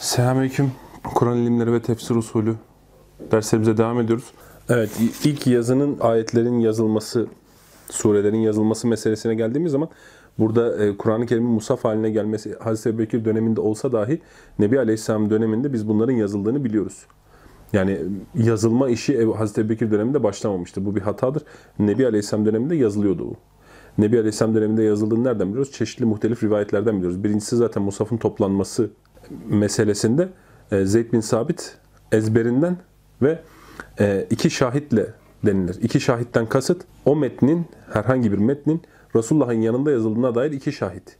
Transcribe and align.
Selamünaleyküm. 0.00 0.72
Kur'an 1.14 1.36
ilimleri 1.36 1.72
ve 1.72 1.82
tefsir 1.82 2.14
usulü 2.14 2.54
derslerimize 3.30 3.76
devam 3.76 4.00
ediyoruz. 4.00 4.24
Evet, 4.68 4.90
ilk 5.24 5.46
yazının 5.46 5.96
ayetlerin 6.00 6.58
yazılması, 6.58 7.26
surelerin 7.90 8.38
yazılması 8.38 8.88
meselesine 8.88 9.34
geldiğimiz 9.34 9.72
zaman 9.72 9.88
burada 10.38 10.84
e, 10.84 10.96
Kur'an-ı 10.96 11.26
Kerim'in 11.26 11.50
musaf 11.50 11.84
haline 11.84 12.10
gelmesi 12.10 12.58
Hazreti 12.58 12.88
Ebubekir 12.88 13.24
döneminde 13.24 13.60
olsa 13.60 13.92
dahi 13.92 14.20
Nebi 14.58 14.78
Aleyhisselam 14.78 15.30
döneminde 15.30 15.72
biz 15.72 15.88
bunların 15.88 16.12
yazıldığını 16.12 16.64
biliyoruz. 16.64 17.06
Yani 17.72 17.98
yazılma 18.34 18.88
işi 18.88 19.24
Hazreti 19.24 19.60
Ebubekir 19.60 19.90
döneminde 19.90 20.22
başlamamıştır. 20.22 20.84
Bu 20.84 20.96
bir 20.96 21.00
hatadır. 21.00 21.42
Nebi 21.78 22.06
Aleyhisselam 22.06 22.46
döneminde 22.46 22.76
yazılıyordu 22.76 23.24
bu. 23.28 23.36
Nebi 23.98 24.18
Aleyhisselam 24.18 24.54
döneminde 24.54 24.82
yazıldığını 24.82 25.24
nereden 25.24 25.48
biliyoruz? 25.48 25.72
Çeşitli 25.72 26.04
muhtelif 26.04 26.42
rivayetlerden 26.42 26.96
biliyoruz. 26.96 27.24
Birincisi 27.24 27.56
zaten 27.56 27.82
Musaf'ın 27.82 28.16
toplanması 28.16 28.90
meselesinde 29.48 30.28
e, 30.72 30.84
Zeyd 30.84 31.12
bin 31.12 31.20
Sabit 31.20 31.76
ezberinden 32.12 32.76
ve 33.22 33.38
e, 34.00 34.26
iki 34.30 34.50
şahitle 34.50 35.06
denilir. 35.46 35.76
İki 35.82 36.00
şahitten 36.00 36.46
kasıt 36.46 36.82
o 37.04 37.16
metnin, 37.16 37.66
herhangi 37.92 38.32
bir 38.32 38.38
metnin 38.38 38.82
Resulullah'ın 39.16 39.60
yanında 39.60 39.90
yazıldığına 39.90 40.34
dair 40.34 40.52
iki 40.52 40.72
şahit. 40.72 41.16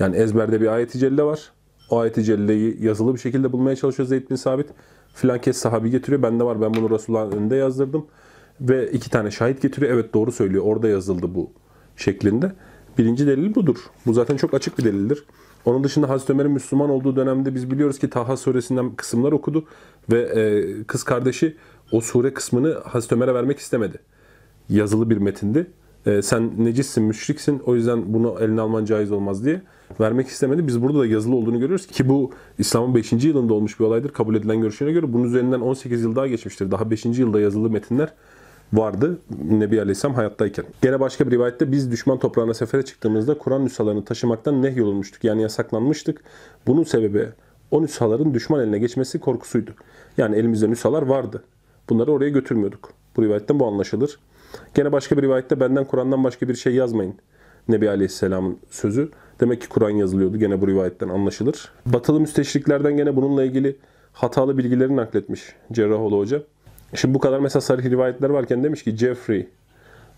Yani 0.00 0.16
ezberde 0.16 0.60
bir 0.60 0.66
ayet-i 0.66 0.98
celle 0.98 1.22
var. 1.22 1.52
O 1.90 1.98
ayet-i 1.98 2.24
celleyi 2.24 2.84
yazılı 2.84 3.14
bir 3.14 3.18
şekilde 3.18 3.52
bulmaya 3.52 3.76
çalışıyor 3.76 4.08
Zeyd 4.08 4.30
bin 4.30 4.36
Sabit. 4.36 4.66
Filan 5.14 5.40
kes 5.40 5.56
sahabi 5.56 5.90
getiriyor. 5.90 6.22
Bende 6.22 6.44
var 6.44 6.60
ben 6.60 6.74
bunu 6.74 6.90
Resulullah'ın 6.90 7.32
önünde 7.32 7.56
yazdırdım. 7.56 8.06
Ve 8.60 8.90
iki 8.90 9.10
tane 9.10 9.30
şahit 9.30 9.62
getiriyor. 9.62 9.92
Evet 9.92 10.14
doğru 10.14 10.32
söylüyor. 10.32 10.64
Orada 10.64 10.88
yazıldı 10.88 11.34
bu 11.34 11.50
şeklinde. 11.96 12.52
Birinci 12.98 13.26
delil 13.26 13.54
budur. 13.54 13.76
Bu 14.06 14.12
zaten 14.12 14.36
çok 14.36 14.54
açık 14.54 14.78
bir 14.78 14.84
delildir. 14.84 15.24
Onun 15.64 15.84
dışında 15.84 16.08
Hazreti 16.08 16.32
Ömer'in 16.32 16.50
Müslüman 16.50 16.90
olduğu 16.90 17.16
dönemde 17.16 17.54
biz 17.54 17.70
biliyoruz 17.70 17.98
ki 17.98 18.10
Taha 18.10 18.36
suresinden 18.36 18.90
kısımlar 18.90 19.32
okudu. 19.32 19.64
Ve 20.12 20.20
e, 20.20 20.84
kız 20.84 21.02
kardeşi 21.02 21.56
o 21.92 22.00
sure 22.00 22.34
kısmını 22.34 22.74
Hazreti 22.84 23.14
Ömer'e 23.14 23.34
vermek 23.34 23.58
istemedi. 23.58 23.98
Yazılı 24.68 25.10
bir 25.10 25.16
metindi. 25.16 25.66
E, 26.06 26.22
sen 26.22 26.64
necissin, 26.64 27.04
müşriksin 27.04 27.62
o 27.66 27.74
yüzden 27.74 28.14
bunu 28.14 28.36
eline 28.40 28.60
alman 28.60 28.84
caiz 28.84 29.12
olmaz 29.12 29.44
diye 29.44 29.62
vermek 30.00 30.28
istemedi. 30.28 30.66
Biz 30.66 30.82
burada 30.82 30.98
da 30.98 31.06
yazılı 31.06 31.36
olduğunu 31.36 31.60
görüyoruz 31.60 31.86
ki 31.86 32.08
bu 32.08 32.30
İslam'ın 32.58 32.94
5. 32.94 33.12
yılında 33.12 33.54
olmuş 33.54 33.80
bir 33.80 33.84
olaydır. 33.84 34.12
Kabul 34.12 34.34
edilen 34.34 34.60
görüşüne 34.60 34.92
göre 34.92 35.12
bunun 35.12 35.24
üzerinden 35.24 35.60
18 35.60 36.02
yıl 36.02 36.16
daha 36.16 36.26
geçmiştir. 36.26 36.70
Daha 36.70 36.90
5. 36.90 37.04
yılda 37.04 37.40
yazılı 37.40 37.70
metinler 37.70 38.12
vardı 38.72 39.18
Nebi 39.50 39.80
Aleyhisselam 39.80 40.14
hayattayken. 40.14 40.64
Gene 40.82 41.00
başka 41.00 41.26
bir 41.26 41.30
rivayette 41.30 41.72
biz 41.72 41.90
düşman 41.90 42.18
toprağına 42.18 42.54
sefere 42.54 42.84
çıktığımızda 42.84 43.38
Kur'an 43.38 43.64
nüshalarını 43.64 44.04
taşımaktan 44.04 44.62
nehyolunmuştuk. 44.62 45.24
Yani 45.24 45.42
yasaklanmıştık. 45.42 46.20
Bunun 46.66 46.82
sebebi 46.82 47.28
o 47.70 47.82
nüshaların 47.82 48.34
düşman 48.34 48.60
eline 48.60 48.78
geçmesi 48.78 49.20
korkusuydu. 49.20 49.70
Yani 50.18 50.36
elimizde 50.36 50.70
nüshalar 50.70 51.02
vardı. 51.02 51.42
Bunları 51.88 52.12
oraya 52.12 52.30
götürmüyorduk. 52.30 52.92
Bu 53.16 53.22
rivayetten 53.22 53.60
bu 53.60 53.66
anlaşılır. 53.66 54.18
Gene 54.74 54.92
başka 54.92 55.16
bir 55.16 55.22
rivayette 55.22 55.60
benden 55.60 55.84
Kur'an'dan 55.84 56.24
başka 56.24 56.48
bir 56.48 56.54
şey 56.54 56.74
yazmayın. 56.74 57.14
Nebi 57.68 57.90
Aleyhisselam'ın 57.90 58.58
sözü. 58.70 59.10
Demek 59.40 59.60
ki 59.60 59.68
Kur'an 59.68 59.90
yazılıyordu. 59.90 60.38
Gene 60.38 60.60
bu 60.60 60.68
rivayetten 60.68 61.08
anlaşılır. 61.08 61.72
Batılı 61.86 62.20
müsteşriklerden 62.20 62.96
gene 62.96 63.16
bununla 63.16 63.44
ilgili 63.44 63.76
hatalı 64.12 64.58
bilgileri 64.58 64.96
nakletmiş 64.96 65.54
Cerrahoğlu 65.72 66.18
Hoca. 66.18 66.42
Şimdi 66.94 67.14
bu 67.14 67.18
kadar 67.18 67.38
mesela 67.38 67.60
sarih 67.60 67.84
rivayetler 67.84 68.30
varken 68.30 68.64
demiş 68.64 68.82
ki 68.82 68.96
Jeffrey 68.96 69.48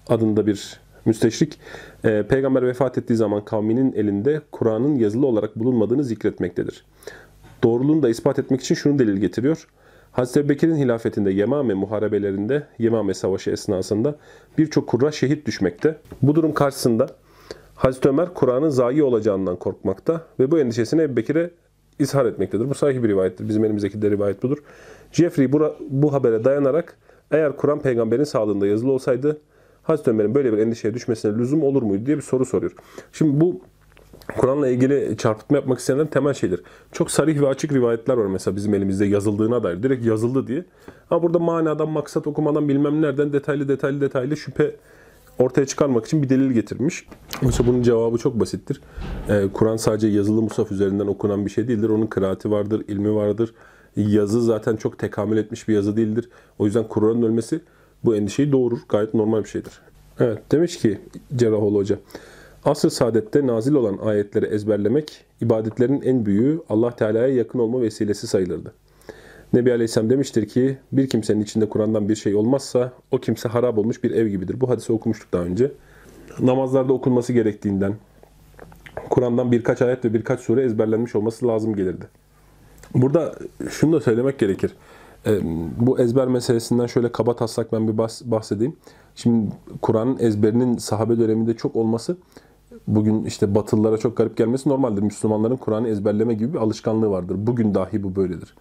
adında 0.08 0.46
bir 0.46 0.80
müsteşrik 1.04 1.58
e, 2.04 2.22
peygamber 2.22 2.66
vefat 2.66 2.98
ettiği 2.98 3.14
zaman 3.14 3.44
kavminin 3.44 3.92
elinde 3.92 4.40
Kur'an'ın 4.52 4.94
yazılı 4.94 5.26
olarak 5.26 5.56
bulunmadığını 5.56 6.04
zikretmektedir. 6.04 6.84
Doğruluğunu 7.62 8.02
da 8.02 8.08
ispat 8.08 8.38
etmek 8.38 8.60
için 8.60 8.74
şunu 8.74 8.98
delil 8.98 9.16
getiriyor. 9.16 9.68
Hazreti 10.12 10.40
Ebubekir'in 10.40 10.76
hilafetinde 10.76 11.30
Yemame 11.30 11.74
muharebelerinde, 11.74 12.66
Yemame 12.78 13.14
savaşı 13.14 13.50
esnasında 13.50 14.16
birçok 14.58 14.86
kurra 14.86 15.12
şehit 15.12 15.46
düşmekte. 15.46 15.96
Bu 16.22 16.34
durum 16.34 16.54
karşısında 16.54 17.06
Hazreti 17.74 18.08
Ömer 18.08 18.34
Kur'an'ın 18.34 18.68
zayi 18.68 19.02
olacağından 19.02 19.56
korkmakta 19.56 20.22
ve 20.40 20.50
bu 20.50 20.58
endişesini 20.58 21.02
Ebubekir'e 21.02 21.50
izhar 21.98 22.26
etmektedir. 22.26 22.70
Bu 22.70 22.74
sahih 22.74 23.02
bir 23.02 23.08
rivayettir. 23.08 23.48
Bizim 23.48 23.64
elimizdeki 23.64 24.02
de 24.02 24.10
rivayet 24.10 24.42
budur. 24.42 24.58
Jeffrey 25.12 25.52
bu, 25.52 25.76
bu 25.90 26.12
habere 26.12 26.44
dayanarak 26.44 26.96
eğer 27.30 27.56
Kur'an 27.56 27.80
peygamberin 27.80 28.24
sağlığında 28.24 28.66
yazılı 28.66 28.92
olsaydı 28.92 29.40
Hazreti 29.82 30.10
Ömer'in 30.10 30.34
böyle 30.34 30.52
bir 30.52 30.58
endişeye 30.58 30.94
düşmesine 30.94 31.38
lüzum 31.38 31.62
olur 31.62 31.82
muydu 31.82 32.06
diye 32.06 32.16
bir 32.16 32.22
soru 32.22 32.44
soruyor. 32.44 32.72
Şimdi 33.12 33.40
bu 33.40 33.60
Kur'an'la 34.38 34.68
ilgili 34.68 35.16
çarpıtma 35.16 35.56
yapmak 35.56 35.78
isteyenlerin 35.78 36.08
temel 36.08 36.34
şeydir. 36.34 36.62
Çok 36.92 37.10
sarih 37.10 37.40
ve 37.40 37.48
açık 37.48 37.72
rivayetler 37.72 38.16
var 38.16 38.26
mesela 38.26 38.56
bizim 38.56 38.74
elimizde 38.74 39.06
yazıldığına 39.06 39.62
dair. 39.62 39.82
Direkt 39.82 40.06
yazıldı 40.06 40.46
diye. 40.46 40.64
Ama 41.10 41.22
burada 41.22 41.38
manadan, 41.38 41.88
maksat 41.88 42.26
okumadan 42.26 42.68
bilmem 42.68 43.02
nereden 43.02 43.32
detaylı 43.32 43.68
detaylı 43.68 44.00
detaylı 44.00 44.36
şüphe 44.36 44.76
ortaya 45.38 45.66
çıkarmak 45.66 46.06
için 46.06 46.22
bir 46.22 46.28
delil 46.28 46.50
getirmiş. 46.50 47.06
Oysa 47.46 47.66
bunun 47.66 47.82
cevabı 47.82 48.18
çok 48.18 48.40
basittir. 48.40 48.80
Ee, 49.28 49.48
Kur'an 49.52 49.76
sadece 49.76 50.06
yazılı 50.06 50.42
musaf 50.42 50.72
üzerinden 50.72 51.06
okunan 51.06 51.46
bir 51.46 51.50
şey 51.50 51.68
değildir. 51.68 51.88
Onun 51.88 52.06
kıraati 52.06 52.50
vardır, 52.50 52.84
ilmi 52.88 53.14
vardır. 53.14 53.54
Yazı 53.96 54.42
zaten 54.42 54.76
çok 54.76 54.98
tekamül 54.98 55.36
etmiş 55.36 55.68
bir 55.68 55.74
yazı 55.74 55.96
değildir. 55.96 56.28
O 56.58 56.66
yüzden 56.66 56.88
Kur'an'ın 56.88 57.22
ölmesi 57.22 57.60
bu 58.04 58.16
endişeyi 58.16 58.52
doğurur. 58.52 58.78
Gayet 58.88 59.14
normal 59.14 59.44
bir 59.44 59.48
şeydir. 59.48 59.72
Evet 60.20 60.52
demiş 60.52 60.78
ki 60.78 61.00
Cerrahoğlu 61.36 61.78
Hoca. 61.78 61.98
Asr-ı 62.64 62.90
saadette 62.90 63.46
nazil 63.46 63.74
olan 63.74 63.98
ayetleri 63.98 64.46
ezberlemek, 64.46 65.24
ibadetlerin 65.40 66.02
en 66.02 66.26
büyüğü 66.26 66.62
Allah 66.68 66.96
Teala'ya 66.96 67.28
yakın 67.28 67.58
olma 67.58 67.80
vesilesi 67.80 68.26
sayılırdı. 68.26 68.72
Nebi 69.54 69.72
Aleyhisselam 69.72 70.10
demiştir 70.10 70.48
ki 70.48 70.78
bir 70.92 71.08
kimsenin 71.08 71.40
içinde 71.40 71.68
Kur'an'dan 71.68 72.08
bir 72.08 72.14
şey 72.14 72.34
olmazsa 72.34 72.92
o 73.10 73.18
kimse 73.18 73.48
harap 73.48 73.78
olmuş 73.78 74.04
bir 74.04 74.10
ev 74.10 74.26
gibidir. 74.26 74.60
Bu 74.60 74.68
hadisi 74.68 74.92
okumuştuk 74.92 75.32
daha 75.32 75.42
önce. 75.42 75.72
Namazlarda 76.40 76.92
okunması 76.92 77.32
gerektiğinden, 77.32 77.94
Kur'an'dan 79.10 79.52
birkaç 79.52 79.82
ayet 79.82 80.04
ve 80.04 80.14
birkaç 80.14 80.40
sure 80.40 80.62
ezberlenmiş 80.64 81.14
olması 81.14 81.48
lazım 81.48 81.76
gelirdi. 81.76 82.04
Burada 82.94 83.34
şunu 83.70 83.92
da 83.92 84.00
söylemek 84.00 84.38
gerekir. 84.38 84.74
Ee, 85.26 85.38
Bu 85.80 85.98
ezber 85.98 86.28
meselesinden 86.28 86.86
şöyle 86.86 87.12
kaba 87.12 87.36
taslak 87.36 87.72
ben 87.72 87.88
bir 87.88 87.92
bahs- 87.92 88.30
bahsedeyim. 88.30 88.76
Şimdi 89.14 89.50
Kur'an'ın 89.82 90.16
ezberinin 90.18 90.76
sahabe 90.76 91.18
döneminde 91.18 91.54
çok 91.54 91.76
olması 91.76 92.16
bugün 92.86 93.24
işte 93.24 93.54
Batılılara 93.54 93.98
çok 93.98 94.16
garip 94.16 94.36
gelmesi 94.36 94.68
normaldir. 94.68 95.02
Müslümanların 95.02 95.56
Kur'an'ı 95.56 95.88
ezberleme 95.88 96.34
gibi 96.34 96.52
bir 96.52 96.58
alışkanlığı 96.58 97.10
vardır. 97.10 97.36
Bugün 97.38 97.74
dahi 97.74 98.02
bu 98.02 98.16
böyledir. 98.16 98.54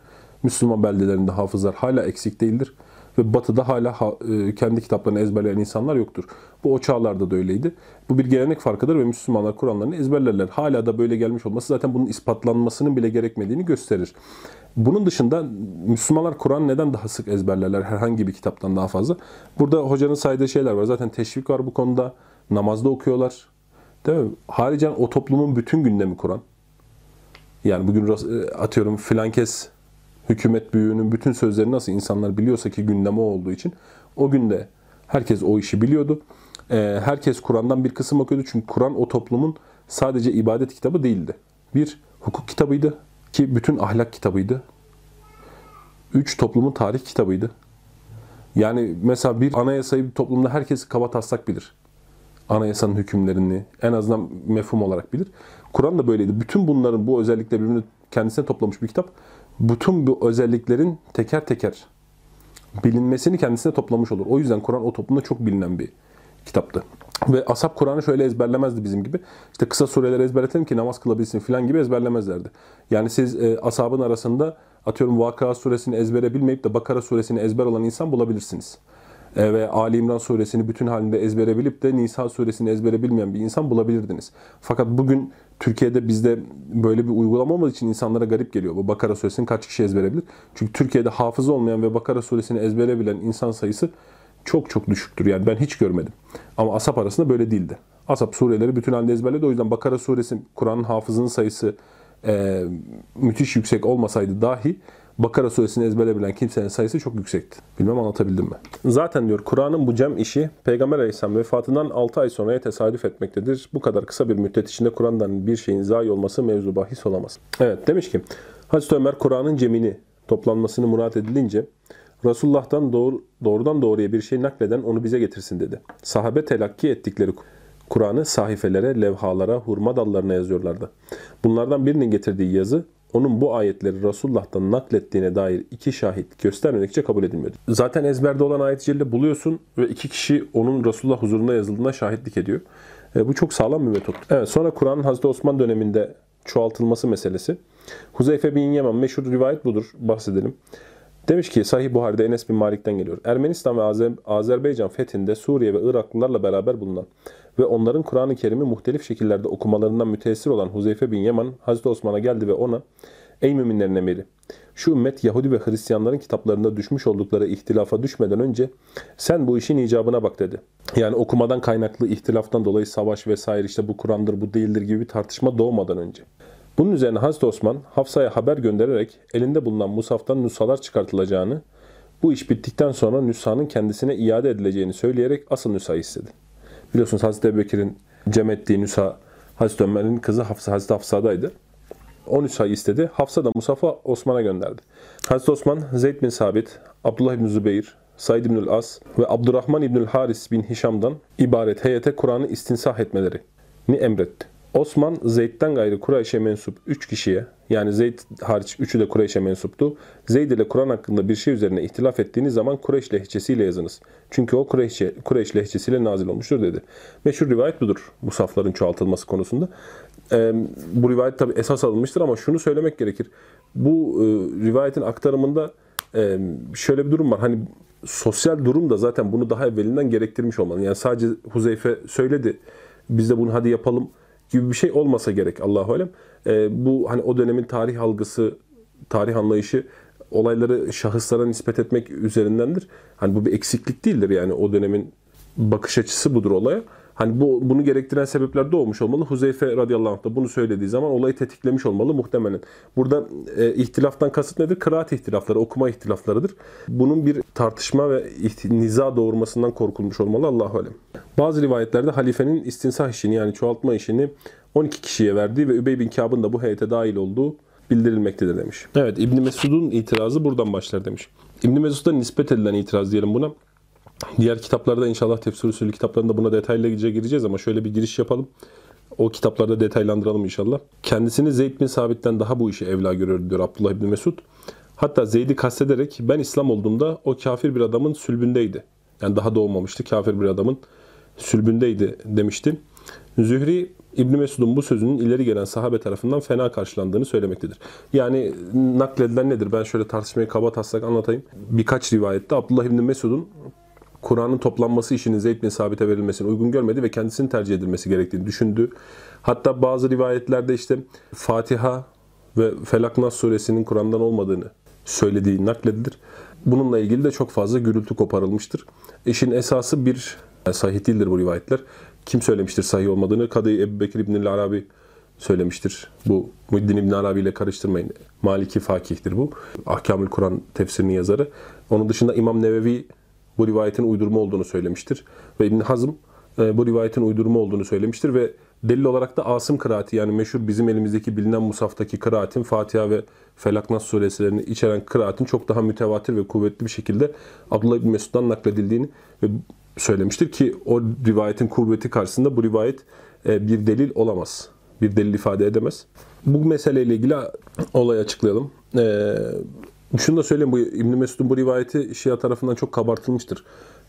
Müslüman 0.44 0.84
beldelerinde 0.84 1.32
hafızlar 1.32 1.76
hala 1.76 2.04
eksik 2.04 2.42
değildir. 2.42 2.74
Ve 3.18 3.34
batıda 3.34 3.68
hala 3.68 4.02
ha- 4.02 4.16
e, 4.30 4.56
kendi 4.56 4.82
kitaplarını 4.82 5.20
ezberleyen 5.20 5.58
insanlar 5.58 5.96
yoktur. 5.96 6.24
Bu 6.64 6.74
o 6.74 6.80
çağlarda 6.80 7.32
da 7.32 7.36
öyleydi. 7.36 7.76
Bu 8.10 8.18
bir 8.18 8.26
gelenek 8.26 8.60
farkıdır 8.60 8.96
ve 8.96 9.04
Müslümanlar 9.04 9.56
Kur'anlarını 9.56 9.96
ezberlerler. 9.96 10.48
Hala 10.48 10.86
da 10.86 10.98
böyle 10.98 11.16
gelmiş 11.16 11.46
olması 11.46 11.68
zaten 11.68 11.94
bunun 11.94 12.06
ispatlanmasının 12.06 12.98
bile 12.98 13.10
gerekmediğini 13.10 13.66
gösterir. 13.66 14.14
Bunun 14.78 15.06
dışında 15.06 15.44
Müslümanlar 15.88 16.38
Kur'an 16.38 16.68
neden 16.68 16.94
daha 16.94 17.08
sık 17.08 17.28
ezberlerler 17.28 17.82
herhangi 17.82 18.28
bir 18.28 18.34
kitaptan 18.34 18.76
daha 18.76 18.88
fazla? 18.88 19.18
Burada 19.60 19.78
hocanın 19.78 20.14
saydığı 20.14 20.48
şeyler 20.48 20.72
var. 20.72 20.84
Zaten 20.84 21.10
teşvik 21.10 21.50
var 21.50 21.66
bu 21.66 21.74
konuda. 21.74 22.14
Namazda 22.50 22.90
okuyorlar. 22.90 23.48
Değil 24.06 24.18
mi? 24.20 24.32
Haricen 24.48 24.94
o 24.98 25.10
toplumun 25.10 25.56
bütün 25.56 25.84
gündemi 25.84 26.18
Kur'an. 26.18 26.42
Yani 27.64 27.88
bugün 27.88 28.08
e, 28.08 28.52
atıyorum 28.52 28.98
filan 28.98 29.32
kes 29.32 29.70
hükümet 30.30 30.74
büyüğünün 30.74 31.12
bütün 31.12 31.32
sözleri 31.32 31.72
nasıl 31.72 31.92
insanlar 31.92 32.38
biliyorsa 32.38 32.70
ki 32.70 32.86
gündeme 32.86 33.22
olduğu 33.22 33.52
için 33.52 33.74
o 34.16 34.30
günde 34.30 34.68
herkes 35.08 35.44
o 35.44 35.60
işi 35.60 35.82
biliyordu. 35.82 36.22
Ee, 36.72 37.00
herkes 37.06 37.40
Kur'an'dan 37.40 37.84
bir 37.84 37.90
kısım 37.90 38.20
okuyordu 38.20 38.48
çünkü 38.52 38.68
Kur'an 38.68 39.02
o 39.02 39.08
toplumun 39.08 39.56
sadece 39.88 40.32
ibadet 40.32 40.74
kitabı 40.74 41.04
değildi. 41.04 41.34
Bir 41.76 42.00
hukuk 42.20 42.48
kitabıydı 42.48 42.98
ki 43.34 43.56
bütün 43.56 43.78
ahlak 43.78 44.14
kitabıydı. 44.14 44.64
Üç 46.14 46.38
toplumun 46.38 46.72
tarih 46.72 47.00
kitabıydı. 47.00 47.52
Yani 48.56 48.96
mesela 49.04 49.42
bir 49.42 49.60
anayasayı 49.60 50.06
bir 50.06 50.12
toplumda 50.12 50.50
herkes 50.50 50.88
kaba 50.88 51.12
taslak 51.12 51.48
bilir. 51.48 51.76
Anayasanın 52.50 52.96
hükümlerini 52.96 53.66
en 53.82 53.94
azından 53.94 54.30
mefhum 54.48 54.82
olarak 54.82 55.14
bilir. 55.14 55.28
Kur'an 55.74 55.98
da 55.98 56.08
böyleydi. 56.08 56.40
Bütün 56.40 56.68
bunların 56.68 57.08
bu 57.08 57.22
özellikleri 57.22 57.62
birbirini 57.62 57.84
kendisine 58.12 58.46
toplamış 58.46 58.82
bir 58.82 58.88
kitap. 58.88 59.10
Bütün 59.60 60.08
bu 60.08 60.20
özelliklerin 60.28 60.98
teker 61.14 61.46
teker 61.46 61.86
bilinmesini 62.84 63.38
kendisine 63.38 63.74
toplamış 63.74 64.12
olur. 64.12 64.26
O 64.30 64.40
yüzden 64.40 64.60
Kur'an 64.60 64.86
o 64.86 64.94
toplumda 64.94 65.22
çok 65.22 65.46
bilinen 65.46 65.80
bir 65.80 65.90
kitaptı. 66.46 66.84
Ve 67.30 67.46
ashab 67.46 67.76
Kur'an'ı 67.76 68.04
şöyle 68.04 68.24
ezberlemezdi 68.24 68.84
bizim 68.84 69.04
gibi. 69.04 69.20
İşte 69.52 69.66
kısa 69.66 69.88
sureleri 69.88 70.24
ezberletelim 70.24 70.66
ki 70.66 70.78
namaz 70.78 71.00
kılabilsin 71.00 71.40
falan 71.40 71.68
gibi 71.68 71.78
ezberlemezlerdi. 71.78 72.52
Yani 72.92 73.10
siz 73.10 73.36
e, 73.36 73.60
ashabın 73.60 74.02
arasında 74.02 74.58
atıyorum 74.86 75.20
Vakıa 75.20 75.56
suresini 75.56 75.96
ezbere 75.96 76.34
bilmeyip 76.34 76.64
de 76.64 76.74
Bakara 76.74 77.02
suresini 77.02 77.40
ezber 77.40 77.66
olan 77.66 77.84
insan 77.84 78.12
bulabilirsiniz. 78.12 78.78
E, 79.36 79.54
ve 79.54 79.70
Ali 79.70 79.98
İmran 79.98 80.18
suresini 80.18 80.68
bütün 80.68 80.88
halinde 80.88 81.20
ezbere 81.24 81.58
bilip 81.58 81.84
de 81.84 81.96
Nisa 81.96 82.30
suresini 82.30 82.70
ezbere 82.70 83.04
bilmeyen 83.04 83.34
bir 83.34 83.40
insan 83.40 83.70
bulabilirdiniz. 83.70 84.32
Fakat 84.62 84.88
bugün 84.88 85.34
Türkiye'de 85.60 86.08
bizde 86.08 86.40
böyle 86.74 87.06
bir 87.06 87.12
uygulama 87.12 87.54
olmadığı 87.54 87.72
için 87.72 87.88
insanlara 87.88 88.26
garip 88.26 88.54
geliyor. 88.54 88.76
Bu 88.76 88.88
Bakara 88.88 89.16
suresini 89.16 89.46
kaç 89.46 89.68
kişi 89.68 89.84
ezbere 89.84 90.14
bilir? 90.14 90.24
Çünkü 90.56 90.74
Türkiye'de 90.74 91.10
hafız 91.10 91.50
olmayan 91.50 91.84
ve 91.84 91.94
Bakara 91.94 92.22
suresini 92.22 92.60
ezbere 92.60 93.00
bilen 93.00 93.16
insan 93.16 93.52
sayısı 93.52 93.90
çok 94.46 94.70
çok 94.70 94.88
düşüktür. 94.88 95.26
Yani 95.26 95.46
ben 95.46 95.56
hiç 95.56 95.78
görmedim. 95.78 96.14
Ama 96.58 96.76
Asap 96.76 96.98
arasında 96.98 97.30
böyle 97.30 97.52
değildi. 97.52 97.78
Asap 98.08 98.36
sureleri 98.36 98.76
bütün 98.76 98.94
halde 98.94 99.14
ezberledi. 99.14 99.46
O 99.46 99.50
yüzden 99.50 99.72
Bakara 99.72 100.00
suresi 100.00 100.38
Kur'an'ın 100.56 100.84
hafızının 100.84 101.28
sayısı 101.28 101.76
e, 102.26 102.64
müthiş 103.16 103.56
yüksek 103.56 103.86
olmasaydı 103.86 104.42
dahi 104.42 104.80
Bakara 105.18 105.50
suresini 105.50 105.86
ezbere 105.86 106.18
bilen 106.18 106.36
kimsenin 106.36 106.68
sayısı 106.68 107.00
çok 107.00 107.16
yüksekti. 107.16 107.60
Bilmem 107.80 108.00
anlatabildim 108.00 108.46
mi? 108.46 108.56
Zaten 108.86 109.28
diyor 109.28 109.40
Kur'an'ın 109.40 109.88
bu 109.88 109.96
cem 109.96 110.18
işi 110.18 110.50
Peygamber 110.64 110.98
Aleyhisselam 110.98 111.36
vefatından 111.36 111.90
6 111.90 112.22
ay 112.22 112.30
sonraya 112.30 112.62
tesadüf 112.62 113.06
etmektedir. 113.06 113.70
Bu 113.74 113.80
kadar 113.80 114.06
kısa 114.06 114.30
bir 114.30 114.36
müddet 114.36 114.70
içinde 114.70 114.90
Kur'an'dan 114.90 115.48
bir 115.48 115.56
şeyin 115.56 115.82
zayi 115.82 116.12
olması 116.12 116.44
mevzu 116.44 116.76
bahis 116.76 117.06
olamaz. 117.06 117.40
Evet 117.60 117.88
demiş 117.88 118.12
ki 118.12 118.22
Hazreti 118.68 118.96
Ömer 118.96 119.18
Kur'an'ın 119.18 119.58
cemini 119.58 119.98
toplanmasını 120.28 120.88
murat 120.88 121.18
edilince 121.18 121.66
Resulullah'tan 122.26 122.94
doğru, 122.94 123.24
doğrudan 123.44 123.82
doğruya 123.82 124.12
bir 124.12 124.22
şey 124.22 124.42
nakleden 124.42 124.82
onu 124.82 125.04
bize 125.04 125.20
getirsin 125.20 125.60
dedi. 125.60 125.82
Sahabe 126.04 126.46
telakki 126.46 126.90
ettikleri 126.90 127.32
Kur'an'ı 127.90 128.26
sahifelere, 128.26 129.02
levhalara, 129.02 129.56
hurma 129.56 129.96
dallarına 129.96 130.34
yazıyorlardı. 130.34 130.92
Bunlardan 131.44 131.86
birinin 131.86 132.12
getirdiği 132.12 132.54
yazı 132.54 132.86
onun 133.14 133.42
bu 133.42 133.56
ayetleri 133.56 134.04
Resulullah'tan 134.04 134.72
naklettiğine 134.72 135.36
dair 135.36 135.64
iki 135.72 135.94
şahit 135.94 136.44
göstermedikçe 136.44 137.04
kabul 137.04 137.24
edilmiyordu. 137.24 137.56
Zaten 137.68 138.04
ezberde 138.04 138.44
olan 138.44 138.60
ayet-i 138.60 138.86
celle 138.86 139.12
buluyorsun 139.12 139.60
ve 139.78 139.88
iki 139.88 140.10
kişi 140.10 140.46
onun 140.54 140.84
Resulullah 140.84 141.22
huzurunda 141.22 141.54
yazıldığına 141.54 141.94
şahitlik 141.94 142.38
ediyor. 142.38 142.62
E, 143.16 143.28
bu 143.28 143.34
çok 143.34 143.54
sağlam 143.54 143.86
bir 143.86 143.92
metot. 143.92 144.16
Evet 144.30 144.50
sonra 144.50 144.72
Kur'an'ın 144.72 145.04
Hazreti 145.04 145.28
Osman 145.28 145.60
döneminde 145.60 146.16
çoğaltılması 146.46 147.08
meselesi. 147.08 147.58
Huzeyfe 148.14 148.56
bin 148.56 148.72
Yemen 148.72 148.96
meşhur 148.96 149.32
rivayet 149.32 149.66
budur. 149.66 149.92
Bahsedelim. 150.00 150.56
Demiş 151.28 151.50
ki 151.50 151.64
Sahih 151.64 151.94
Buhari'de 151.94 152.26
Enes 152.26 152.50
bin 152.50 152.56
Malik'ten 152.56 152.98
geliyor. 152.98 153.18
Ermenistan 153.26 153.78
ve 153.78 153.82
Azer 153.82 154.12
Azerbaycan 154.26 154.90
fethinde 154.90 155.36
Suriye 155.36 155.74
ve 155.74 155.82
Iraklılarla 155.82 156.44
beraber 156.44 156.80
bulunan 156.80 157.06
ve 157.60 157.66
onların 157.66 158.04
Kur'an-ı 158.04 158.36
Kerim'i 158.36 158.64
muhtelif 158.64 159.04
şekillerde 159.04 159.48
okumalarından 159.48 160.08
müteessir 160.08 160.50
olan 160.50 160.68
Huzeyfe 160.68 161.12
bin 161.12 161.20
Yaman 161.20 161.54
Hazreti 161.62 161.90
Osman'a 161.90 162.20
geldi 162.20 162.48
ve 162.48 162.54
ona 162.54 162.82
Ey 163.42 163.54
müminlerin 163.54 163.96
emiri! 163.96 164.26
Şu 164.76 164.92
ümmet 164.92 165.24
Yahudi 165.24 165.52
ve 165.52 165.60
Hristiyanların 165.60 166.18
kitaplarında 166.18 166.78
düşmüş 166.78 167.08
oldukları 167.08 167.48
ihtilafa 167.48 168.04
düşmeden 168.04 168.40
önce 168.40 168.70
sen 169.18 169.48
bu 169.48 169.58
işin 169.58 169.78
icabına 169.78 170.24
bak 170.24 170.40
dedi. 170.40 170.62
Yani 170.96 171.16
okumadan 171.16 171.62
kaynaklı 171.62 172.08
ihtilaftan 172.08 172.66
dolayı 172.66 172.86
savaş 172.86 173.28
vesaire 173.28 173.66
işte 173.66 173.88
bu 173.88 173.98
Kur'an'dır 173.98 174.42
bu 174.42 174.54
değildir 174.54 174.82
gibi 174.82 175.00
bir 175.00 175.08
tartışma 175.08 175.58
doğmadan 175.58 175.98
önce. 175.98 176.24
Bunun 176.78 176.92
üzerine 176.92 177.20
Hazreti 177.20 177.46
Osman 177.46 177.78
Hafsa'ya 177.96 178.36
haber 178.36 178.58
göndererek 178.58 179.20
elinde 179.34 179.66
bulunan 179.66 179.90
musaftan 179.90 180.44
nüshalar 180.44 180.82
çıkartılacağını, 180.82 181.62
bu 182.24 182.34
iş 182.34 182.50
bittikten 182.50 182.92
sonra 182.92 183.22
nüshanın 183.22 183.66
kendisine 183.66 184.16
iade 184.16 184.50
edileceğini 184.50 184.94
söyleyerek 184.94 185.44
asıl 185.50 185.72
nüshayı 185.72 186.00
istedi. 186.00 186.43
Biliyorsunuz 186.94 187.24
Hazreti 187.24 187.48
Ebubekir'in 187.48 187.98
cem 188.30 188.50
ettiği 188.50 188.82
nüsha 188.82 189.18
Hazreti 189.56 189.84
Ömer'in 189.84 190.18
kızı 190.18 190.42
Hafsa, 190.42 190.72
Hazreti 190.72 190.94
Hafsa'daydı. 190.94 191.52
O 192.28 192.44
nüshayı 192.44 192.72
istedi. 192.72 193.10
Hafsa 193.14 193.46
da 193.46 193.52
Musaf'ı 193.56 193.96
Osman'a 194.04 194.42
gönderdi. 194.42 194.82
Hazreti 195.28 195.52
Osman, 195.52 195.80
Zeyd 195.94 196.22
bin 196.22 196.30
Sabit, 196.30 196.80
Abdullah 197.04 197.40
bin 197.40 197.48
Zübeyir, 197.48 197.96
Said 198.18 198.46
bin 198.46 198.68
As 198.68 199.00
ve 199.20 199.28
Abdurrahman 199.28 199.82
bin 199.82 200.06
Haris 200.06 200.52
bin 200.52 200.64
Hişam'dan 200.64 201.14
ibaret 201.38 201.86
heyete 201.86 202.16
Kur'an'ı 202.16 202.48
istinsah 202.48 203.00
etmelerini 203.00 203.98
emretti. 203.98 204.53
Osman 204.74 205.18
Zeyd'den 205.24 205.76
gayrı 205.76 206.00
Kureyş'e 206.00 206.40
mensup 206.40 206.78
3 206.88 207.08
kişiye 207.08 207.46
yani 207.70 207.94
Zeyd 207.94 208.20
hariç 208.42 208.76
3'ü 208.80 209.00
de 209.00 209.08
Kureyş'e 209.08 209.40
mensuptu. 209.40 209.96
Zeyd 210.28 210.52
ile 210.52 210.68
Kur'an 210.68 210.90
hakkında 210.90 211.30
bir 211.30 211.36
şey 211.36 211.54
üzerine 211.54 211.84
ihtilaf 211.84 212.20
ettiğiniz 212.20 212.54
zaman 212.54 212.78
Kureyş 212.78 213.14
lehçesiyle 213.14 213.64
yazınız. 213.64 214.02
Çünkü 214.30 214.56
o 214.56 214.68
Kureyş, 214.68 215.02
Kureyş 215.24 215.56
lehçesiyle 215.56 216.04
nazil 216.04 216.28
olmuştur 216.28 216.62
dedi. 216.62 216.82
Meşhur 217.26 217.50
rivayet 217.50 217.82
budur 217.82 218.12
bu 218.22 218.32
safların 218.32 218.72
çoğaltılması 218.72 219.26
konusunda. 219.26 219.70
Ee, 220.32 220.54
bu 220.94 221.10
rivayet 221.10 221.40
tabi 221.40 221.54
esas 221.54 221.84
alınmıştır 221.84 222.22
ama 222.22 222.36
şunu 222.36 222.60
söylemek 222.60 222.98
gerekir. 222.98 223.32
Bu 223.76 224.24
e, 224.24 224.26
rivayetin 224.66 225.02
aktarımında 225.02 225.72
e, 226.16 226.40
şöyle 226.74 227.06
bir 227.06 227.12
durum 227.12 227.32
var. 227.32 227.40
Hani 227.40 227.60
sosyal 228.06 228.66
durum 228.66 228.90
da 228.90 228.98
zaten 228.98 229.32
bunu 229.32 229.50
daha 229.50 229.68
evvelinden 229.68 230.10
gerektirmiş 230.10 230.60
olmalı. 230.60 230.82
Yani 230.82 230.96
sadece 230.96 231.28
Huzeyfe 231.52 231.98
söyledi. 232.08 232.60
Biz 233.10 233.30
de 233.30 233.38
bunu 233.38 233.54
hadi 233.54 233.70
yapalım 233.70 234.10
gibi 234.54 234.70
bir 234.70 234.76
şey 234.76 234.92
olmasa 234.92 235.32
gerek 235.32 235.62
Allahu 235.62 235.94
alem. 235.94 236.10
E, 236.48 236.86
bu 236.86 237.06
hani 237.10 237.22
o 237.22 237.38
dönemin 237.38 237.64
tarih 237.64 238.02
algısı, 238.02 238.58
tarih 239.10 239.38
anlayışı 239.38 239.88
olayları 240.32 240.94
şahıslara 240.94 241.46
nispet 241.46 241.80
etmek 241.80 242.10
üzerindendir. 242.10 242.88
Hani 243.18 243.36
bu 243.36 243.46
bir 243.46 243.54
eksiklik 243.54 244.06
değildir 244.06 244.30
yani 244.30 244.54
o 244.54 244.74
dönemin 244.74 245.12
bakış 245.58 245.98
açısı 245.98 246.36
budur 246.36 246.52
olaya. 246.52 246.82
Hani 247.16 247.40
bu 247.40 247.60
bunu 247.62 247.84
gerektiren 247.84 248.26
sebepler 248.26 248.72
de 248.72 248.76
olmuş 248.76 249.02
olmalı. 249.02 249.26
Huzeyfe 249.26 249.78
radıyallahu 249.78 250.14
anh 250.14 250.24
da 250.24 250.36
bunu 250.36 250.50
söylediği 250.50 250.90
zaman 250.90 251.12
olayı 251.12 251.36
tetiklemiş 251.36 251.86
olmalı 251.86 252.14
muhtemelen. 252.14 252.60
Burada 252.98 253.24
e, 253.58 253.74
ihtilaftan 253.74 254.32
kasıt 254.32 254.60
nedir? 254.60 254.76
Kıraat 254.76 255.12
ihtilafları, 255.12 255.60
okuma 255.60 255.90
ihtilaflarıdır. 255.90 256.52
Bunun 256.88 257.26
bir 257.26 257.42
tartışma 257.54 258.10
ve 258.10 258.24
niza 258.70 259.16
doğurmasından 259.16 259.72
korkulmuş 259.72 260.20
olmalı 260.20 260.48
Allahu 260.48 260.80
alem. 260.80 260.94
Bazı 261.38 261.62
rivayetlerde 261.62 262.12
halifenin 262.12 262.64
istinsah 262.64 263.10
işini 263.10 263.36
yani 263.36 263.54
çoğaltma 263.54 263.96
işini 263.96 264.30
12 264.76 265.02
kişiye 265.02 265.36
verdiği 265.36 265.68
ve 265.68 265.74
Übey 265.74 266.00
bin 266.00 266.08
Kâb'ın 266.08 266.44
da 266.44 266.54
bu 266.54 266.64
heyete 266.64 266.90
dahil 266.90 267.16
olduğu 267.16 267.56
bildirilmektedir 267.92 268.58
demiş. 268.58 268.86
Evet 268.96 269.20
İbn 269.20 269.42
Mesud'un 269.42 269.92
itirazı 269.92 270.44
buradan 270.44 270.74
başlar 270.74 271.06
demiş. 271.06 271.28
İbn 271.64 271.80
Mesud'a 271.80 272.12
nispet 272.12 272.52
edilen 272.52 272.74
itiraz 272.74 273.12
diyelim 273.12 273.34
buna. 273.34 273.52
Diğer 274.38 274.62
kitaplarda 274.62 275.08
inşallah 275.08 275.38
tefsir 275.38 275.70
usulü 275.70 275.92
kitaplarında 275.92 276.38
buna 276.38 276.52
detaylıca 276.52 277.10
gireceğiz 277.10 277.46
ama 277.46 277.58
şöyle 277.58 277.86
bir 277.86 277.94
giriş 277.94 278.20
yapalım. 278.20 278.48
O 279.18 279.30
kitaplarda 279.30 279.80
detaylandıralım 279.80 280.44
inşallah. 280.46 280.80
Kendisini 281.04 281.52
Zeyd 281.52 281.80
bin 281.80 281.86
Sabit'ten 281.86 282.40
daha 282.40 282.60
bu 282.60 282.70
işi 282.70 282.86
evla 282.86 283.14
görüyor 283.14 283.50
diyor 283.50 283.60
Abdullah 283.60 284.02
bin 284.02 284.10
Mesud. 284.10 284.34
Hatta 284.96 285.26
Zeyd'i 285.26 285.56
kastederek 285.56 286.18
ben 286.22 286.40
İslam 286.40 286.72
olduğumda 286.72 287.18
o 287.26 287.38
kafir 287.38 287.76
bir 287.76 287.82
adamın 287.82 288.14
sülbündeydi. 288.14 288.84
Yani 289.22 289.36
daha 289.36 289.56
doğmamıştı 289.56 290.04
kafir 290.04 290.42
bir 290.42 290.46
adamın 290.46 290.78
sülbündeydi 291.38 292.18
demişti. 292.26 292.80
Zühri 293.38 293.92
İbn 294.18 294.38
Mesud'un 294.38 294.76
bu 294.76 294.82
sözünün 294.82 295.18
ileri 295.18 295.46
gelen 295.46 295.66
sahabe 295.66 296.00
tarafından 296.00 296.40
fena 296.40 296.72
karşılandığını 296.72 297.26
söylemektedir. 297.26 297.78
Yani 298.14 298.54
nakledilen 298.74 299.50
nedir? 299.50 299.72
Ben 299.72 299.84
şöyle 299.84 300.08
tartışmayı 300.08 300.48
kaba 300.48 300.72
taslak 300.72 301.04
anlatayım. 301.04 301.44
Birkaç 301.70 302.14
rivayette 302.14 302.56
Abdullah 302.56 302.86
İbn 302.86 303.04
Mesud'un 303.04 303.48
Kur'an'ın 304.24 304.58
toplanması 304.58 305.16
işinin 305.16 305.40
Zeyd 305.40 305.64
bin 305.64 305.70
Sabit'e 305.70 306.08
verilmesini 306.08 306.48
uygun 306.48 306.72
görmedi 306.72 307.04
ve 307.04 307.12
kendisinin 307.12 307.48
tercih 307.48 307.76
edilmesi 307.76 308.10
gerektiğini 308.10 308.46
düşündü. 308.46 308.90
Hatta 309.42 309.82
bazı 309.82 310.10
rivayetlerde 310.10 310.74
işte 310.74 310.98
Fatiha 311.36 312.06
ve 312.58 312.72
Felak 312.86 313.18
Nas 313.18 313.34
suresinin 313.34 313.84
Kur'an'dan 313.84 314.22
olmadığını 314.22 314.72
söylediği 315.06 315.66
nakledilir. 315.66 316.14
Bununla 316.66 317.00
ilgili 317.00 317.24
de 317.24 317.32
çok 317.32 317.50
fazla 317.50 317.80
gürültü 317.80 318.16
koparılmıştır. 318.16 318.86
İşin 319.26 319.52
esası 319.52 320.06
bir 320.06 320.38
sahih 320.72 321.08
değildir 321.08 321.32
bu 321.32 321.40
rivayetler. 321.40 321.80
Kim 322.26 322.42
söylemiştir 322.42 322.84
sahih 322.84 323.10
olmadığını? 323.10 323.50
Kadı 323.50 323.82
Ebu 323.82 324.00
Bekir 324.00 324.20
İbn-i 324.20 324.50
Arabi 324.50 324.88
söylemiştir. 325.38 326.12
Bu 326.26 326.50
Muhiddin 326.72 326.98
İbn 326.98 327.12
Arabi 327.12 327.40
ile 327.40 327.54
karıştırmayın. 327.54 328.10
Maliki 328.42 328.80
fakihtir 328.80 329.38
bu. 329.38 329.50
Ahkamül 329.86 330.28
Kur'an 330.28 330.62
tefsirinin 330.74 331.14
yazarı. 331.14 331.50
Onun 331.90 332.10
dışında 332.10 332.34
İmam 332.34 332.62
Nevevi 332.62 333.06
bu 333.58 333.68
rivayetin 333.68 334.04
uydurma 334.04 334.40
olduğunu 334.40 334.64
söylemiştir. 334.64 335.26
Ve 335.60 335.68
İbn 335.68 335.80
Hazm 335.80 336.10
e, 336.60 336.78
bu 336.78 336.86
rivayetin 336.86 337.22
uydurma 337.22 337.60
olduğunu 337.60 337.86
söylemiştir 337.86 338.34
ve 338.34 338.54
delil 338.84 339.04
olarak 339.04 339.38
da 339.38 339.46
Asım 339.46 339.78
kıraati 339.78 340.16
yani 340.16 340.32
meşhur 340.32 340.68
bizim 340.68 340.90
elimizdeki 340.90 341.38
bilinen 341.38 341.62
musaftaki 341.62 342.20
kıraatin 342.20 342.64
Fatiha 342.64 343.10
ve 343.10 343.22
Felak 343.56 343.90
Nas 343.90 344.14
içeren 344.68 345.06
kıraatin 345.06 345.46
çok 345.46 345.70
daha 345.70 345.82
mütevatir 345.82 346.36
ve 346.36 346.48
kuvvetli 346.48 346.86
bir 346.86 346.92
şekilde 346.92 347.32
Abdullah 347.72 347.98
İbn 347.98 348.10
Mesud'dan 348.10 348.50
nakledildiğini 348.50 349.10
ve 349.44 349.48
söylemiştir 349.98 350.52
ki 350.52 350.76
o 350.86 351.02
rivayetin 351.02 351.68
kuvveti 351.68 352.10
karşısında 352.10 352.58
bu 352.58 352.64
rivayet 352.64 353.00
e, 353.46 353.68
bir 353.68 353.88
delil 353.88 354.12
olamaz. 354.16 354.70
Bir 355.02 355.16
delil 355.16 355.34
ifade 355.34 355.66
edemez. 355.66 356.06
Bu 356.46 356.66
meseleyle 356.66 357.16
ilgili 357.16 357.36
olayı 357.94 358.22
açıklayalım. 358.22 358.72
E, 360.14 360.18
şunu 360.18 360.38
da 360.38 360.44
söyleyeyim 360.44 360.72
bu 360.72 360.80
İbn 360.80 361.18
Mesud'un 361.18 361.50
bu 361.50 361.58
rivayeti 361.58 362.16
Şia 362.16 362.40
tarafından 362.40 362.76
çok 362.76 362.92
kabartılmıştır. 362.92 363.64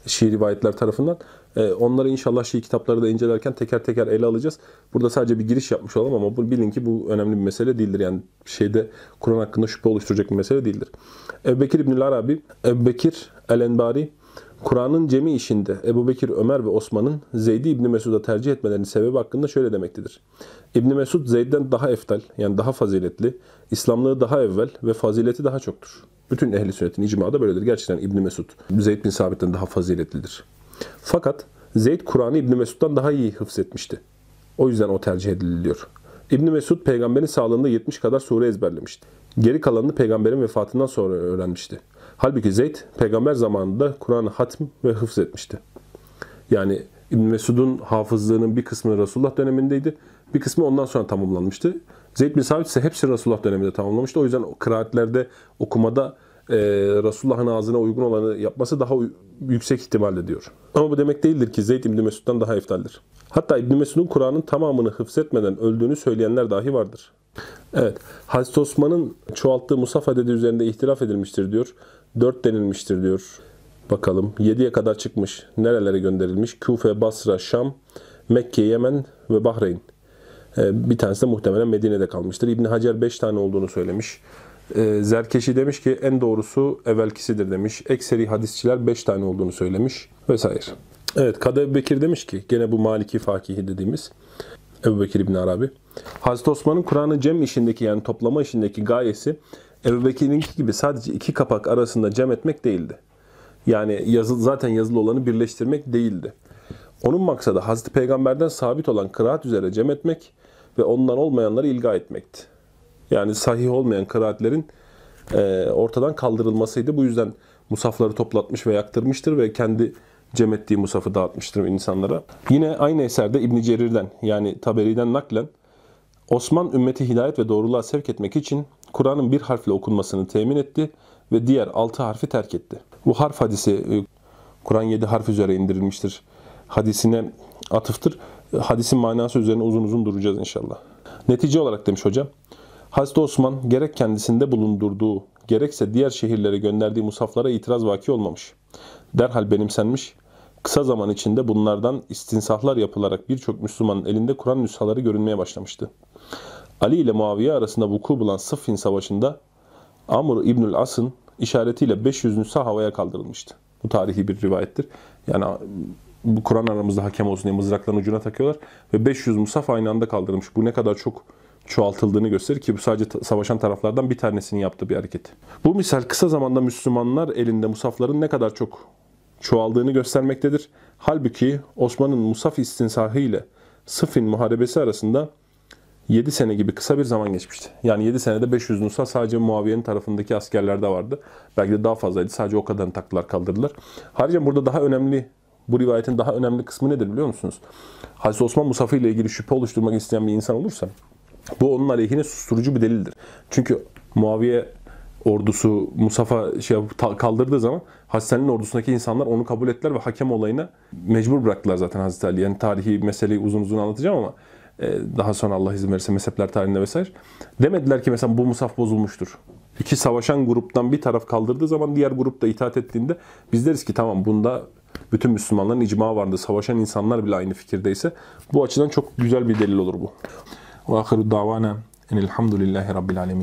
Şii 0.07 0.31
rivayetler 0.31 0.73
tarafından. 0.73 1.19
Ee, 1.57 1.73
onları 1.73 2.09
inşallah 2.09 2.45
Şii 2.45 2.61
kitapları 2.61 3.03
da 3.03 3.09
incelerken 3.09 3.53
teker 3.53 3.85
teker 3.85 4.07
ele 4.07 4.27
alacağız. 4.27 4.59
Burada 4.95 5.11
sadece 5.11 5.39
bir 5.39 5.49
giriş 5.49 5.71
yapmış 5.71 5.97
olalım 5.97 6.15
ama 6.15 6.37
bu, 6.37 6.51
bilin 6.51 6.71
ki 6.71 6.87
bu 6.87 7.07
önemli 7.11 7.37
bir 7.37 7.43
mesele 7.43 7.79
değildir. 7.79 8.01
Yani 8.01 8.21
şeyde 8.45 8.91
Kur'an 9.21 9.39
hakkında 9.39 9.67
şüphe 9.67 9.89
oluşturacak 9.89 10.31
bir 10.31 10.37
mesele 10.37 10.65
değildir. 10.65 10.89
Ebu 11.47 11.61
Bekir 11.61 11.79
İbn-i 11.79 12.05
Arabi, 12.05 12.43
Ebu 12.65 12.87
Bekir 12.87 13.31
El-Enbari 13.49 14.11
Kur'an'ın 14.63 15.09
cemi 15.09 15.35
işinde 15.35 15.77
Ebu 15.85 16.09
Bekir, 16.09 16.29
Ömer 16.29 16.65
ve 16.65 16.69
Osman'ın 16.69 17.21
Zeyd'i 17.35 17.69
İbni 17.69 17.89
Mesud'a 17.89 18.23
tercih 18.23 18.53
etmelerinin 18.53 18.85
sebebi 18.85 19.17
hakkında 19.17 19.49
şöyle 19.49 19.73
demektedir. 19.73 20.21
İbni 20.75 20.95
Mesud 20.95 21.27
Zeyd'den 21.27 21.73
daha 21.73 21.91
eftal, 21.91 22.21
yani 22.39 22.59
daha 22.59 22.73
faziletli, 22.73 23.37
İslamlığı 23.71 24.21
daha 24.21 24.43
evvel 24.43 24.69
ve 24.83 24.93
fazileti 24.93 25.45
daha 25.45 25.59
çoktur. 25.59 26.05
Bütün 26.31 26.53
ehli 26.53 26.73
sünnetin 26.73 27.03
icmağı 27.03 27.33
da 27.33 27.41
böyledir. 27.41 27.63
Gerçekten 27.63 27.99
İbni 27.99 28.21
Mesud, 28.21 28.45
Zeyd 28.79 29.05
bin 29.05 29.11
Sabit'ten 29.11 29.55
daha 29.55 29.67
faziletlidir. 29.67 30.45
Fakat 31.03 31.45
Zeyd 31.77 32.01
Kur'an'ı 32.05 32.39
İbni 32.39 32.55
Mesud'dan 32.55 32.97
daha 32.97 33.13
iyi 33.13 33.33
hıfzetmişti. 33.33 34.01
O 34.59 34.69
yüzden 34.69 34.89
o 34.89 35.01
tercih 35.01 35.33
ediliyor. 35.33 35.89
İbni 36.31 36.51
Mesud 36.51 36.79
peygamberin 36.79 37.27
sağlığında 37.27 37.69
70 37.69 37.99
kadar 37.99 38.21
sure 38.21 38.47
ezberlemişti. 38.47 39.07
Geri 39.39 39.61
kalanını 39.61 39.95
peygamberin 39.95 40.43
vefatından 40.43 40.87
sonra 40.87 41.15
öğrenmişti. 41.15 41.81
Halbuki 42.17 42.53
Zeyd 42.53 42.77
peygamber 42.99 43.33
zamanında 43.33 43.95
Kur'an'ı 44.01 44.31
hatm 44.31 44.65
ve 44.85 44.93
hıfz 44.93 45.19
etmişti. 45.19 45.59
Yani 46.51 46.83
İbn 47.11 47.21
Mesud'un 47.21 47.79
hafızlığının 47.79 48.57
bir 48.57 48.65
kısmı 48.65 48.99
Resulullah 48.99 49.37
dönemindeydi. 49.37 49.97
Bir 50.35 50.41
kısmı 50.41 50.65
ondan 50.65 50.85
sonra 50.85 51.07
tamamlanmıştı. 51.07 51.77
Zeyd 52.15 52.37
bin 52.37 52.43
Sabit 52.43 52.67
ise 52.67 52.81
hepsi 52.81 53.09
Resulullah 53.09 53.45
döneminde 53.45 53.73
tamamlamıştı. 53.73 54.21
O 54.21 54.25
yüzden 54.25 54.43
o 54.43 54.55
kıraatlerde, 54.55 55.29
okumada 55.59 56.17
e, 56.51 56.57
Resulullah'ın 57.03 57.47
ağzına 57.47 57.79
uygun 57.79 58.03
olanı 58.03 58.37
yapması 58.37 58.81
daha 58.81 58.95
yüksek 59.49 59.81
ihtimalle 59.81 60.27
diyor. 60.27 60.53
Ama 60.75 60.91
bu 60.91 60.99
demek 60.99 61.23
değildir 61.23 61.53
ki 61.53 61.63
Zeyd 61.63 61.85
İbn 61.85 62.03
Mesud'dan 62.03 62.41
daha 62.41 62.57
eftaldir. 62.57 63.01
Hatta 63.31 63.59
İbn 63.59 63.75
Mesud'un 63.75 64.07
Kur'an'ın 64.07 64.41
tamamını 64.41 64.91
hıfzetmeden 64.91 65.59
öldüğünü 65.59 65.97
söyleyenler 65.97 66.51
dahi 66.51 66.75
vardır. 66.75 67.13
Evet, 67.75 67.99
Hazreti 68.27 68.61
Osman'ın 68.61 69.17
çoğalttığı 69.35 69.77
Musaf 69.77 70.09
adedi 70.09 70.31
üzerinde 70.31 70.67
ihtilaf 70.67 71.03
edilmiştir 71.03 71.53
diyor. 71.53 71.75
4 72.21 72.45
denilmiştir 72.45 73.03
diyor. 73.03 73.39
Bakalım 73.91 74.33
7'ye 74.39 74.73
kadar 74.73 74.99
çıkmış. 74.99 75.47
Nerelere 75.59 75.99
gönderilmiş? 75.99 76.59
Küfe, 76.59 77.01
Basra, 77.01 77.39
Şam, 77.39 77.75
Mekke, 78.29 78.63
Yemen 78.63 79.05
ve 79.31 79.45
Bahreyn. 79.45 79.81
Ee, 80.59 80.91
Bir 80.91 80.99
tanesi 80.99 81.23
de 81.23 81.27
muhtemelen 81.27 81.69
Medine'de 81.69 82.07
kalmıştır. 82.07 82.49
İbn 82.49 82.65
Hacer 82.65 83.01
5 83.01 83.19
tane 83.19 83.39
olduğunu 83.39 83.69
söylemiş. 83.69 84.21
Ee, 84.75 84.99
Zerkeşi 85.03 85.57
demiş 85.57 85.81
ki 85.83 85.99
en 86.03 86.21
doğrusu 86.21 86.81
evvelkisidir 86.87 87.51
demiş. 87.51 87.83
Ekseri 87.89 88.27
hadisçiler 88.27 88.87
5 88.87 89.05
tane 89.05 89.25
olduğunu 89.25 89.53
söylemiş 89.53 90.09
vesaire. 90.29 90.61
Evet 91.17 91.39
Kadı 91.39 91.75
Bekir 91.75 92.01
demiş 92.01 92.27
ki 92.27 92.45
gene 92.49 92.73
bu 92.73 92.79
Maliki 92.79 93.19
Fakihi 93.19 93.69
dediğimiz 93.69 94.13
Ebu 94.87 95.01
Bekir 95.01 95.21
İbn 95.21 95.35
Arabi. 95.35 95.71
Hazreti 96.21 96.51
Osman'ın 96.51 96.83
Kur'an'ı 96.83 97.21
cem 97.21 97.43
işindeki 97.43 97.85
yani 97.85 98.03
toplama 98.03 98.43
işindeki 98.43 98.85
gayesi 98.85 99.37
Ebu 99.87 100.05
Bekir'inki 100.05 100.57
gibi 100.57 100.73
sadece 100.73 101.13
iki 101.13 101.33
kapak 101.33 101.69
arasında 101.69 102.11
cem 102.11 102.33
etmek 102.33 102.65
değildi. 102.65 102.99
Yani 103.67 104.03
yazı, 104.07 104.37
zaten 104.37 104.69
yazılı 104.69 105.01
olanı 105.01 105.27
birleştirmek 105.27 105.93
değildi. 105.93 106.33
Onun 107.03 107.21
maksadı 107.21 107.59
Hazreti 107.59 107.91
Peygamber'den 107.91 108.49
sabit 108.49 108.89
olan 108.89 109.09
kıraat 109.09 109.47
üzere 109.47 109.73
cem 109.73 109.91
etmek 109.91 110.33
ve 110.79 110.85
ondan 110.85 111.19
olmayanları 111.19 111.67
ilga 111.67 111.95
etmekti. 111.95 112.43
Yani 113.11 113.35
sahih 113.35 113.73
olmayan 113.73 114.05
kıraatlerin 114.05 114.67
e, 115.35 115.67
ortadan 115.71 116.15
kaldırılmasıydı. 116.15 116.97
Bu 116.97 117.05
yüzden 117.05 117.33
musafları 117.71 118.13
toplatmış 118.13 118.67
ve 118.67 118.75
yaktırmıştır 118.75 119.37
ve 119.39 119.53
kendi 119.53 119.93
cem 120.35 120.55
ettiği 120.55 120.77
musafı 120.77 121.15
dağıtmıştır 121.15 121.65
insanlara. 121.65 122.23
Yine 122.51 122.77
aynı 122.77 123.03
eserde 123.03 123.41
İbn 123.41 123.61
Cerir'den 123.61 124.11
yani 124.23 124.61
Taberi'den 124.61 125.13
naklen 125.13 125.49
Osman 126.29 126.73
ümmeti 126.73 127.09
hidayet 127.09 127.39
ve 127.39 127.49
doğruluğa 127.49 127.83
sevk 127.83 128.09
etmek 128.09 128.37
için 128.37 128.67
Kur'an'ın 128.95 129.33
bir 129.33 129.41
harfle 129.41 129.73
okunmasını 129.73 130.27
temin 130.27 130.57
etti 130.57 130.91
ve 131.33 131.47
diğer 131.47 131.67
altı 131.67 132.03
harfi 132.03 132.27
terk 132.27 132.55
etti. 132.55 132.77
Bu 133.07 133.15
harf 133.15 133.41
hadisi 133.41 133.71
e, 133.73 133.95
Kur'an 134.65 134.83
yedi 134.83 135.07
harf 135.07 135.29
üzere 135.29 135.55
indirilmiştir. 135.55 136.23
Hadisine 136.69 137.33
atıftır. 137.71 138.19
Hadisin 138.61 138.99
manası 138.99 139.39
üzerine 139.39 139.63
uzun 139.63 139.85
uzun 139.85 140.05
duracağız 140.05 140.39
inşallah. 140.39 140.79
Netice 141.29 141.61
olarak 141.61 141.87
demiş 141.87 142.05
hocam. 142.05 142.27
Hazreti 142.91 143.21
Osman 143.21 143.69
gerek 143.69 143.97
kendisinde 143.97 144.53
bulundurduğu 144.53 145.25
gerekse 145.49 145.95
diğer 145.95 146.11
şehirlere 146.11 146.59
gönderdiği 146.59 147.03
musaflara 147.03 147.51
itiraz 147.51 147.87
vaki 147.87 148.13
olmamış. 148.13 148.53
Derhal 149.15 149.51
benimsenmiş. 149.51 150.15
Kısa 150.63 150.85
zaman 150.85 151.11
içinde 151.11 151.49
bunlardan 151.49 152.03
istinsahlar 152.09 152.77
yapılarak 152.77 153.29
birçok 153.29 153.63
Müslümanın 153.63 154.05
elinde 154.05 154.37
Kur'an 154.37 154.63
nüshaları 154.63 155.01
görünmeye 155.01 155.39
başlamıştı. 155.39 155.91
Ali 156.85 156.97
ile 156.97 157.13
Muaviye 157.13 157.53
arasında 157.53 157.89
vuku 157.89 158.21
bulan 158.21 158.37
Sıffin 158.37 158.77
Savaşı'nda 158.77 159.41
Amr 160.09 160.45
İbnül 160.45 160.75
As'ın 160.75 161.13
işaretiyle 161.39 162.05
500 162.05 162.39
nüsha 162.39 162.67
havaya 162.67 162.93
kaldırılmıştı. 162.93 163.55
Bu 163.83 163.89
tarihi 163.89 164.29
bir 164.29 164.43
rivayettir. 164.43 164.89
Yani 165.27 165.45
bu 166.25 166.43
Kur'an 166.43 166.67
aramızda 166.67 167.05
hakem 167.05 167.27
olsun 167.27 167.45
diye 167.45 167.55
mızrakların 167.55 167.97
ucuna 167.97 168.21
takıyorlar 168.21 168.61
ve 168.93 169.07
500 169.07 169.37
musaf 169.37 169.71
aynı 169.71 169.91
anda 169.91 170.09
kaldırılmış. 170.09 170.57
Bu 170.57 170.65
ne 170.65 170.73
kadar 170.73 170.95
çok 170.95 171.25
çoğaltıldığını 171.67 172.29
gösterir 172.29 172.61
ki 172.61 172.75
bu 172.75 172.79
sadece 172.79 173.05
savaşan 173.23 173.59
taraflardan 173.59 174.11
bir 174.11 174.19
tanesinin 174.19 174.61
yaptığı 174.61 174.89
bir 174.89 174.97
hareket. 174.97 175.33
Bu 175.65 175.75
misal 175.75 176.03
kısa 176.03 176.29
zamanda 176.29 176.61
Müslümanlar 176.61 177.29
elinde 177.29 177.67
musafların 177.67 178.21
ne 178.21 178.29
kadar 178.29 178.55
çok 178.55 178.79
çoğaldığını 179.41 179.91
göstermektedir. 179.91 180.69
Halbuki 180.99 181.61
Osman'ın 181.77 182.19
Musaf 182.19 182.59
istinsahı 182.59 183.19
ile 183.19 183.45
Sıfin 183.87 184.25
muharebesi 184.25 184.81
arasında 184.81 185.31
7 186.09 186.31
sene 186.33 186.55
gibi 186.55 186.75
kısa 186.75 186.99
bir 186.99 187.05
zaman 187.05 187.33
geçmişti. 187.33 187.69
Yani 187.83 188.05
7 188.05 188.21
senede 188.21 188.53
500 188.53 188.81
Nusa 188.81 189.07
sadece 189.07 189.37
Muaviye'nin 189.39 189.83
tarafındaki 189.83 190.37
askerlerde 190.37 190.89
vardı. 190.89 191.21
Belki 191.57 191.73
de 191.73 191.85
daha 191.85 191.95
fazlaydı. 191.95 192.29
Sadece 192.29 192.57
o 192.57 192.65
kadarını 192.65 192.93
taktılar 192.93 193.29
kaldırdılar. 193.29 193.73
Ayrıca 194.15 194.47
burada 194.47 194.67
daha 194.67 194.81
önemli, 194.81 195.29
bu 195.69 195.81
rivayetin 195.81 196.19
daha 196.19 196.35
önemli 196.35 196.65
kısmı 196.65 196.91
nedir 196.91 197.13
biliyor 197.13 197.27
musunuz? 197.27 197.61
Hazreti 198.15 198.45
Osman 198.45 198.67
Musaf'ı 198.67 198.97
ile 198.97 199.11
ilgili 199.11 199.29
şüphe 199.29 199.55
oluşturmak 199.55 199.95
isteyen 199.95 200.27
bir 200.27 200.33
insan 200.33 200.57
olursa 200.57 200.89
bu 201.61 201.75
onun 201.75 201.89
aleyhine 201.89 202.25
susturucu 202.25 202.75
bir 202.75 202.81
delildir. 202.81 203.15
Çünkü 203.51 203.85
Muaviye 204.15 204.69
ordusu 205.25 205.91
Musaf'a 205.95 206.61
şey 206.61 206.79
kaldırdığı 207.19 207.61
zaman 207.61 207.81
Ali'nin 208.11 208.49
ordusundaki 208.49 208.93
insanlar 208.93 209.27
onu 209.27 209.45
kabul 209.45 209.69
ettiler 209.69 209.95
ve 209.95 209.99
hakem 209.99 210.33
olayına 210.33 210.69
mecbur 211.07 211.45
bıraktılar 211.45 211.77
zaten 211.77 212.01
Hazreti 212.01 212.27
Ali. 212.27 212.41
Yani 212.41 212.59
tarihi 212.59 212.99
meseleyi 212.99 213.41
uzun 213.41 213.61
uzun 213.61 213.79
anlatacağım 213.79 214.19
ama 214.19 214.35
daha 215.17 215.35
sonra 215.35 215.55
Allah 215.55 215.75
izin 215.75 215.91
verirse 215.91 216.13
mezhepler 216.13 216.53
tarihinde 216.53 216.81
vesaire. 216.81 217.09
Demediler 217.63 218.03
ki 218.03 218.11
mesela 218.11 218.39
bu 218.39 218.47
Musaf 218.47 218.79
bozulmuştur. 218.79 219.39
İki 219.81 219.97
savaşan 219.97 220.47
gruptan 220.47 220.93
bir 220.93 221.01
taraf 221.01 221.27
kaldırdığı 221.27 221.69
zaman 221.69 221.97
diğer 221.97 222.11
grup 222.11 222.43
da 222.43 222.47
itaat 222.47 222.77
ettiğinde 222.77 223.17
biz 223.53 223.67
deriz 223.67 223.85
ki 223.85 223.95
tamam 223.95 224.25
bunda 224.25 224.63
bütün 225.13 225.31
Müslümanların 225.31 225.81
icma 225.81 226.17
vardı. 226.17 226.39
Savaşan 226.39 226.79
insanlar 226.79 227.27
bile 227.27 227.37
aynı 227.37 227.55
fikirdeyse 227.55 228.13
bu 228.53 228.63
açıdan 228.63 228.89
çok 228.89 229.17
güzel 229.19 229.49
bir 229.49 229.59
delil 229.59 229.79
olur 229.79 229.95
bu. 229.95 230.13
Ve 230.89 230.99
ahiru 230.99 231.31
davana 231.31 231.77
enilhamdülillahi 232.11 232.95
rabbil 232.95 233.21
alemin. 233.21 233.43